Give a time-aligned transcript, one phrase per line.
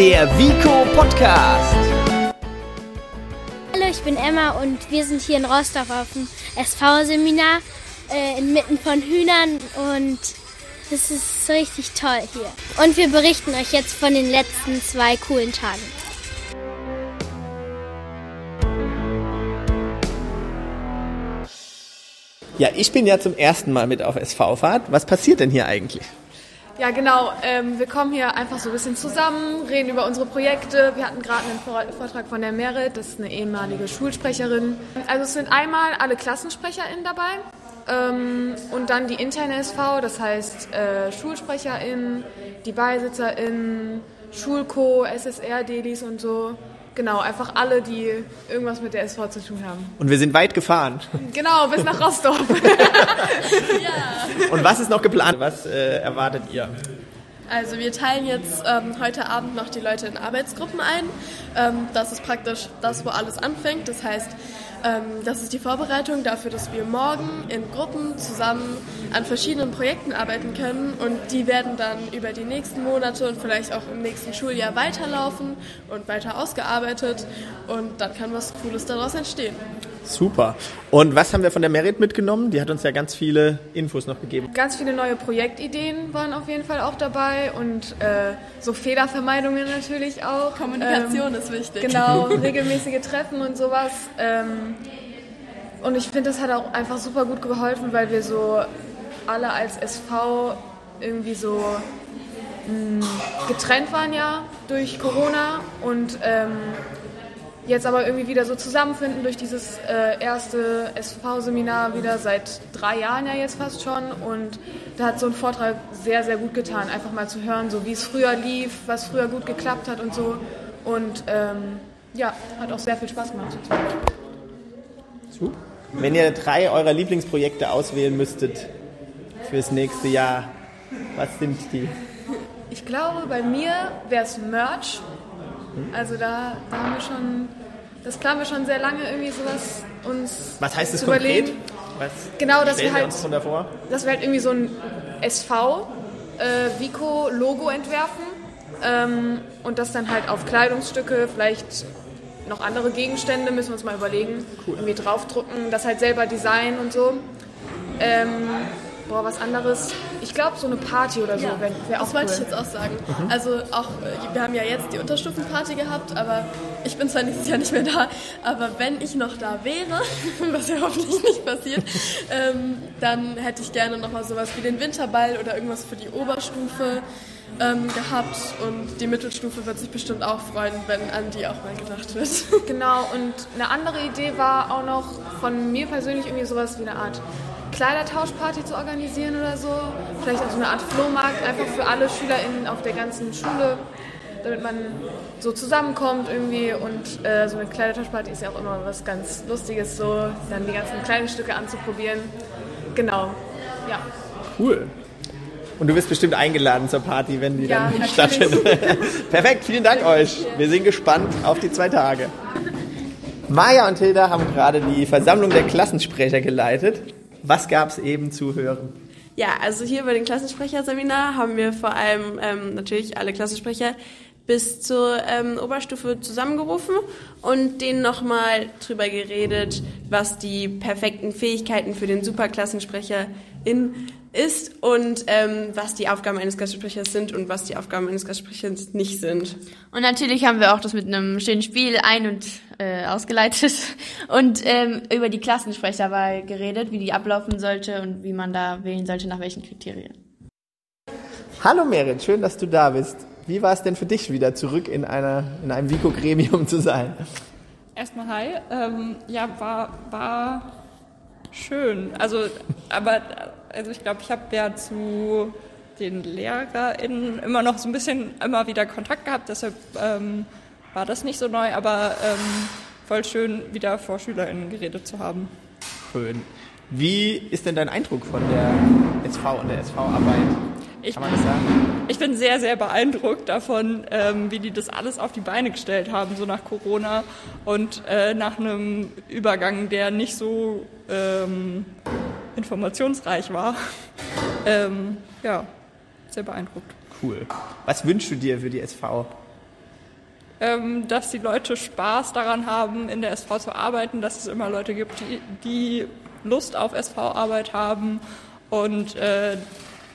[0.00, 1.76] der Vico Podcast.
[3.70, 6.26] Hallo, ich bin Emma und wir sind hier in Rostock auf dem
[6.56, 7.58] SV-Seminar
[8.10, 10.18] äh, inmitten von Hühnern und
[10.90, 12.50] es ist so richtig toll hier.
[12.82, 15.82] Und wir berichten euch jetzt von den letzten zwei coolen Tagen.
[22.56, 24.90] Ja, ich bin ja zum ersten Mal mit auf SV-Fahrt.
[24.90, 26.06] Was passiert denn hier eigentlich?
[26.80, 27.30] Ja, genau.
[27.42, 30.92] Ähm, wir kommen hier einfach so ein bisschen zusammen, reden über unsere Projekte.
[30.96, 34.78] Wir hatten gerade einen Vortrag von der Merit, das ist eine ehemalige Schulsprecherin.
[35.06, 37.36] Also es sind einmal alle KlassensprecherInnen dabei
[37.86, 42.24] ähm, und dann die interne SV, das heißt äh, SchulsprecherInnen,
[42.64, 44.00] die BeisitzerInnen,
[44.32, 46.56] Schulco, SSR-Delis und so.
[46.94, 49.84] Genau, einfach alle, die irgendwas mit der SV zu tun haben.
[49.98, 51.00] Und wir sind weit gefahren.
[51.32, 52.36] Genau, bis nach Rostock.
[53.80, 54.50] ja.
[54.50, 55.38] Und was ist noch geplant?
[55.38, 56.68] Was äh, erwartet ihr?
[57.48, 61.04] Also wir teilen jetzt ähm, heute Abend noch die Leute in Arbeitsgruppen ein.
[61.56, 63.88] Ähm, das ist praktisch das, wo alles anfängt.
[63.88, 64.30] Das heißt,
[64.84, 68.76] ähm, das ist die Vorbereitung dafür, dass wir morgen in Gruppen zusammen
[69.12, 73.72] an verschiedenen Projekten arbeiten können und die werden dann über die nächsten Monate und vielleicht
[73.72, 75.56] auch im nächsten Schuljahr weiterlaufen
[75.88, 77.26] und weiter ausgearbeitet
[77.66, 79.54] und dann kann was Cooles daraus entstehen.
[80.10, 80.56] Super.
[80.90, 82.50] Und was haben wir von der Merit mitgenommen?
[82.50, 84.50] Die hat uns ja ganz viele Infos noch gegeben.
[84.54, 90.24] Ganz viele neue Projektideen waren auf jeden Fall auch dabei und äh, so Fehlervermeidungen natürlich
[90.24, 90.56] auch.
[90.56, 91.82] Kommunikation ähm, ist wichtig.
[91.82, 93.92] Genau, regelmäßige Treffen und sowas.
[94.18, 94.74] Ähm,
[95.82, 98.60] und ich finde, das hat auch einfach super gut geholfen, weil wir so
[99.26, 100.56] alle als SV
[101.00, 101.64] irgendwie so
[102.66, 103.00] mh, hm,
[103.48, 106.50] getrennt waren ja durch Corona und ähm,
[107.70, 113.26] jetzt aber irgendwie wieder so zusammenfinden durch dieses äh, erste SV-Seminar wieder seit drei Jahren
[113.26, 114.10] ja jetzt fast schon.
[114.26, 114.58] Und
[114.96, 117.92] da hat so ein Vortrag sehr, sehr gut getan, einfach mal zu hören, so wie
[117.92, 120.36] es früher lief, was früher gut geklappt hat und so.
[120.84, 121.78] Und ähm,
[122.12, 123.56] ja, hat auch sehr viel Spaß gemacht.
[125.92, 128.66] Wenn ihr drei eurer Lieblingsprojekte auswählen müsstet
[129.48, 130.48] fürs nächste Jahr,
[131.16, 131.88] was sind die?
[132.70, 133.72] Ich glaube, bei mir
[134.08, 135.00] wäre es Merch.
[135.92, 137.48] Also da, da haben wir schon
[138.04, 141.52] das planen wir schon sehr lange irgendwie sowas uns Was heißt das konkret?
[141.98, 143.08] Was genau, dass wir, halt,
[143.90, 144.70] dass wir halt irgendwie so ein
[145.20, 145.86] SV
[146.38, 148.24] äh, Vico Logo entwerfen
[148.82, 151.84] ähm, und das dann halt auf Kleidungsstücke, vielleicht
[152.48, 154.76] noch andere Gegenstände, müssen wir uns mal überlegen, cool.
[154.76, 157.12] irgendwie draufdrucken, das halt selber designen und so.
[158.00, 158.48] Ähm,
[159.08, 159.92] boah, was anderes.
[160.22, 162.32] Ich glaube, so eine Party oder so ja, wäre wär auch Das wollte cool.
[162.34, 162.96] ich jetzt auch sagen.
[163.18, 163.30] Mhm.
[163.30, 163.88] Also auch,
[164.32, 166.44] wir haben ja jetzt die Unterstufenparty gehabt, aber
[166.84, 168.08] ich bin zwar nächstes Jahr nicht mehr da,
[168.42, 170.00] aber wenn ich noch da wäre,
[170.52, 171.84] was ja hoffentlich nicht passiert,
[172.30, 177.02] ähm, dann hätte ich gerne nochmal sowas wie den Winterball oder irgendwas für die Oberstufe
[177.58, 181.74] ähm, gehabt und die Mittelstufe wird sich bestimmt auch freuen, wenn an die auch mal
[181.76, 182.28] gedacht wird.
[182.66, 185.06] Genau, und eine andere Idee war auch noch
[185.40, 187.20] von mir persönlich irgendwie sowas wie eine Art
[187.80, 189.70] Kleidertauschparty zu organisieren oder so.
[190.22, 193.78] Vielleicht auch so eine Art Flohmarkt, einfach für alle SchülerInnen auf der ganzen Schule,
[194.44, 194.74] damit man
[195.38, 196.74] so zusammenkommt irgendwie.
[196.74, 200.74] Und äh, so eine Kleidertauschparty ist ja auch immer was ganz Lustiges, so dann die
[200.74, 202.18] ganzen Kleidungsstücke anzuprobieren.
[202.94, 203.30] Genau,
[203.88, 203.98] ja.
[204.58, 204.86] Cool.
[205.78, 208.62] Und du bist bestimmt eingeladen zur Party, wenn die ja, dann stattfindet.
[209.30, 210.44] Perfekt, vielen Dank euch.
[210.58, 212.28] Wir sind gespannt auf die zwei Tage.
[213.48, 217.00] Maja und Hilda haben gerade die Versammlung der Klassensprecher geleitet.
[217.42, 218.92] Was gab es eben zu hören?
[219.36, 223.94] Ja, also hier bei den Klassensprecherseminar haben wir vor allem ähm, natürlich alle Klassensprecher
[224.46, 226.94] bis zur ähm, Oberstufe zusammengerufen
[227.40, 233.26] und denen nochmal drüber geredet, was die perfekten Fähigkeiten für den Superklassensprecher
[233.64, 233.94] in
[234.32, 238.94] ist und ähm, was die Aufgaben eines Klassensprechers sind und was die Aufgaben eines Klassensprechers
[238.94, 239.56] nicht sind.
[239.90, 242.46] Und natürlich haben wir auch das mit einem schönen Spiel ein- und
[242.78, 243.72] äh, ausgeleitet
[244.28, 249.04] und ähm, über die Klassensprecherwahl geredet, wie die ablaufen sollte und wie man da wählen
[249.04, 250.14] sollte, nach welchen Kriterien.
[251.64, 253.16] Hallo Merit, schön, dass du da bist.
[253.46, 257.14] Wie war es denn für dich, wieder zurück in, einer, in einem Vico-Gremium zu sein?
[257.96, 258.46] Erstmal hi.
[258.70, 260.72] Ähm, ja, war, war
[261.50, 262.12] schön.
[262.18, 262.44] Also,
[262.88, 263.20] aber
[263.72, 265.54] also ich glaube, ich habe ja zu
[265.98, 270.46] den LehrerInnen immer noch so ein bisschen immer wieder Kontakt gehabt, deshalb ähm,
[270.94, 272.68] war das nicht so neu, aber ähm,
[273.06, 275.48] voll schön, wieder vor SchülerInnen geredet zu haben.
[276.12, 276.42] Schön.
[276.90, 278.72] Wie ist denn dein Eindruck von der
[279.28, 280.34] SV und der SV-Arbeit?
[281.02, 282.06] Ich, Kann man das sagen?
[282.08, 286.12] Ich bin sehr, sehr beeindruckt davon, ähm, wie die das alles auf die Beine gestellt
[286.12, 287.24] haben, so nach Corona
[287.64, 291.86] und äh, nach einem Übergang, der nicht so ähm,
[292.56, 293.74] informationsreich war.
[294.66, 295.64] Ähm, ja,
[296.28, 296.94] sehr beeindruckt.
[297.22, 297.46] Cool.
[297.86, 299.26] Was wünschst du dir für die SV?
[300.60, 304.68] ähm, dass die Leute Spaß daran haben, in der SV zu arbeiten, dass es immer
[304.68, 306.06] Leute gibt, die, die
[306.44, 308.20] Lust auf SV-Arbeit haben
[308.68, 309.56] und äh,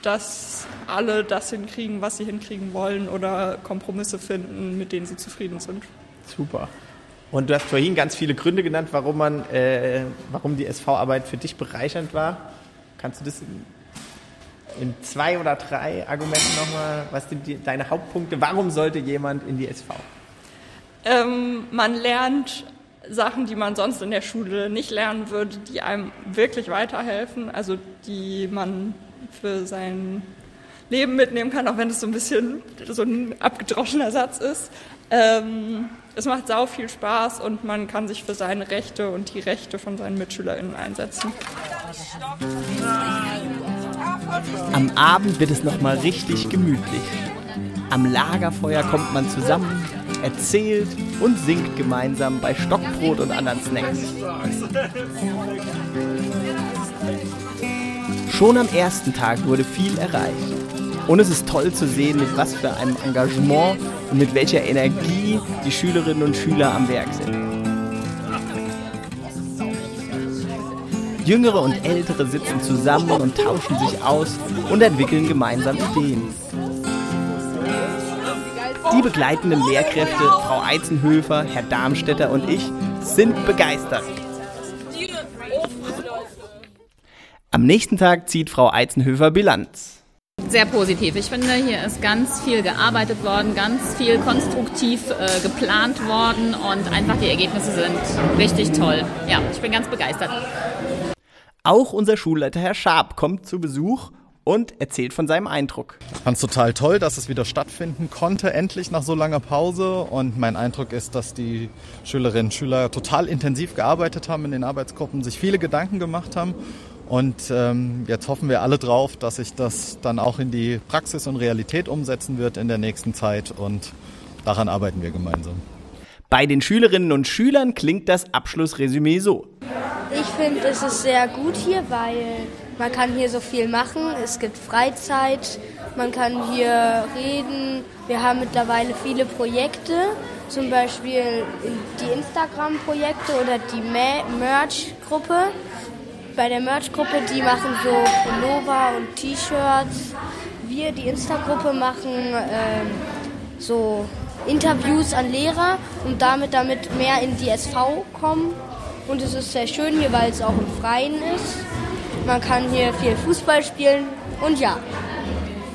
[0.04, 5.60] dass alle das hinkriegen, was sie hinkriegen wollen oder Kompromisse finden, mit denen sie zufrieden
[5.60, 5.84] sind.
[6.38, 6.70] Super.
[7.36, 11.36] Und du hast vorhin ganz viele Gründe genannt, warum man, äh, warum die SV-Arbeit für
[11.36, 12.54] dich bereichernd war.
[12.98, 13.66] Kannst du das in,
[14.80, 18.40] in zwei oder drei Argumenten nochmal, was sind die, deine Hauptpunkte?
[18.40, 19.96] Warum sollte jemand in die SV?
[21.04, 22.64] Ähm, man lernt
[23.10, 27.78] Sachen, die man sonst in der Schule nicht lernen würde, die einem wirklich weiterhelfen, also
[28.08, 28.94] die man
[29.42, 30.22] für sein
[30.90, 34.72] Leben mitnehmen kann, auch wenn es so ein bisschen so ein abgedroschener Satz ist.
[35.12, 39.40] Ähm, es macht sau viel Spaß und man kann sich für seine Rechte und die
[39.40, 41.31] Rechte von seinen MitschülerInnen einsetzen.
[44.74, 47.02] Am Abend wird es nochmal richtig gemütlich.
[47.90, 49.86] Am Lagerfeuer kommt man zusammen,
[50.24, 50.88] erzählt
[51.19, 54.00] und singt gemeinsam bei Stockbrot und anderen Snacks.
[58.31, 60.75] Schon am ersten Tag wurde viel erreicht.
[61.07, 63.80] Und es ist toll zu sehen, mit was für einem Engagement
[64.12, 67.56] und mit welcher Energie die Schülerinnen und Schüler am Werk sind.
[71.25, 74.38] Jüngere und Ältere sitzen zusammen und tauschen sich aus
[74.69, 76.22] und entwickeln gemeinsam Ideen.
[78.96, 82.62] Die begleitenden Lehrkräfte, Frau Eizenhöfer, Herr Darmstädter und ich,
[83.01, 84.04] sind begeistert.
[87.51, 89.94] Am nächsten Tag zieht Frau Eizenhöfer Bilanz.
[90.50, 91.15] Sehr positiv.
[91.15, 96.92] Ich finde, hier ist ganz viel gearbeitet worden, ganz viel konstruktiv äh, geplant worden und
[96.92, 99.03] einfach die Ergebnisse sind richtig toll.
[99.27, 100.30] Ja, ich bin ganz begeistert.
[101.63, 104.12] Auch unser Schulleiter Herr Schaab kommt zu Besuch
[104.45, 105.97] und erzählt von seinem Eindruck.
[106.13, 110.01] Ich fand es total toll, dass es wieder stattfinden konnte, endlich nach so langer Pause.
[110.01, 111.69] Und mein Eindruck ist, dass die
[112.03, 116.53] Schülerinnen und Schüler total intensiv gearbeitet haben in den Arbeitsgruppen, sich viele Gedanken gemacht haben.
[117.07, 121.28] Und ähm, jetzt hoffen wir alle drauf, dass sich das dann auch in die Praxis
[121.28, 123.54] und Realität umsetzen wird in der nächsten Zeit.
[123.56, 123.92] Und
[124.44, 125.54] daran arbeiten wir gemeinsam.
[126.30, 129.48] Bei den Schülerinnen und Schülern klingt das Abschlussresümee so.
[130.12, 132.48] Ich finde, es ist sehr gut hier, weil
[132.80, 134.01] man kann hier so viel machen.
[134.24, 135.60] Es gibt Freizeit,
[135.96, 137.84] man kann hier reden.
[138.08, 139.94] Wir haben mittlerweile viele Projekte,
[140.50, 141.44] zum Beispiel
[142.00, 143.81] die Instagram-Projekte oder die
[144.40, 145.51] Merch-Gruppe.
[146.36, 150.14] Bei der Merch-Gruppe, die machen so Pullover und T-Shirts.
[150.68, 152.92] Wir, die Insta-Gruppe, machen ähm,
[153.58, 154.06] so
[154.46, 158.54] Interviews an Lehrer und damit damit mehr in die SV kommen.
[159.08, 161.56] Und es ist sehr schön hier, weil es auch im Freien ist.
[162.26, 164.08] Man kann hier viel Fußball spielen
[164.42, 164.78] und ja.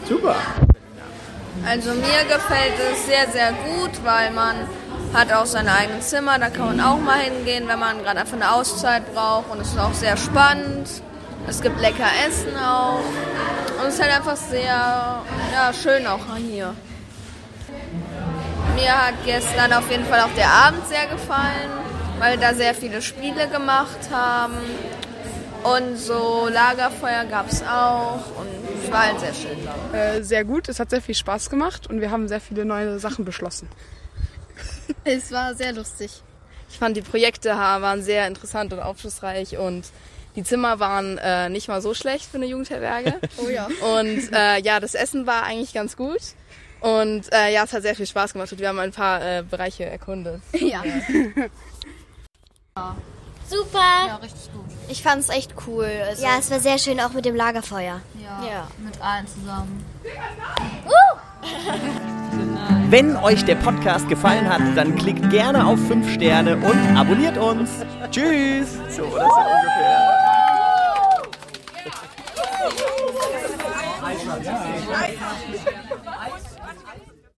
[0.07, 0.37] Super.
[1.67, 4.57] Also mir gefällt es sehr, sehr gut, weil man
[5.13, 8.35] hat auch sein eigenes Zimmer, da kann man auch mal hingehen, wenn man gerade einfach
[8.35, 9.51] eine Auszeit braucht.
[9.51, 10.89] Und es ist auch sehr spannend.
[11.49, 13.01] Es gibt lecker Essen auch.
[13.81, 15.23] Und es ist halt einfach sehr
[15.53, 16.75] ja, schön auch hier.
[18.75, 21.71] Mir hat gestern auf jeden Fall auch der Abend sehr gefallen,
[22.19, 24.55] weil wir da sehr viele Spiele gemacht haben.
[25.63, 28.49] Und so Lagerfeuer gab es auch und
[28.83, 29.59] es war halt sehr schön.
[29.93, 32.99] Äh, sehr gut, es hat sehr viel Spaß gemacht und wir haben sehr viele neue
[32.99, 33.69] Sachen beschlossen.
[35.05, 36.11] Es war sehr lustig.
[36.71, 39.87] Ich fand die Projekte waren sehr interessant und aufschlussreich und
[40.37, 43.15] die Zimmer waren äh, nicht mal so schlecht für eine Jugendherberge.
[43.39, 43.67] oh ja.
[43.99, 46.21] Und äh, ja, das Essen war eigentlich ganz gut.
[46.81, 49.43] Und äh, ja, es hat sehr viel Spaß gemacht und wir haben ein paar äh,
[49.43, 50.41] Bereiche erkundet.
[50.53, 50.83] Ja.
[52.77, 52.97] ja.
[53.49, 54.07] Super.
[54.07, 54.65] Ja, richtig gut.
[54.89, 55.91] Ich fand es echt cool.
[56.07, 58.01] Also ja, es war sehr schön auch mit dem Lagerfeuer.
[58.23, 58.69] Ja, ja.
[58.79, 59.85] mit allen zusammen.
[62.91, 67.71] Wenn euch der Podcast gefallen hat, dann klickt gerne auf 5 Sterne und abonniert uns.
[68.11, 68.81] Tschüss.
[68.89, 70.20] So, das ist ungefähr.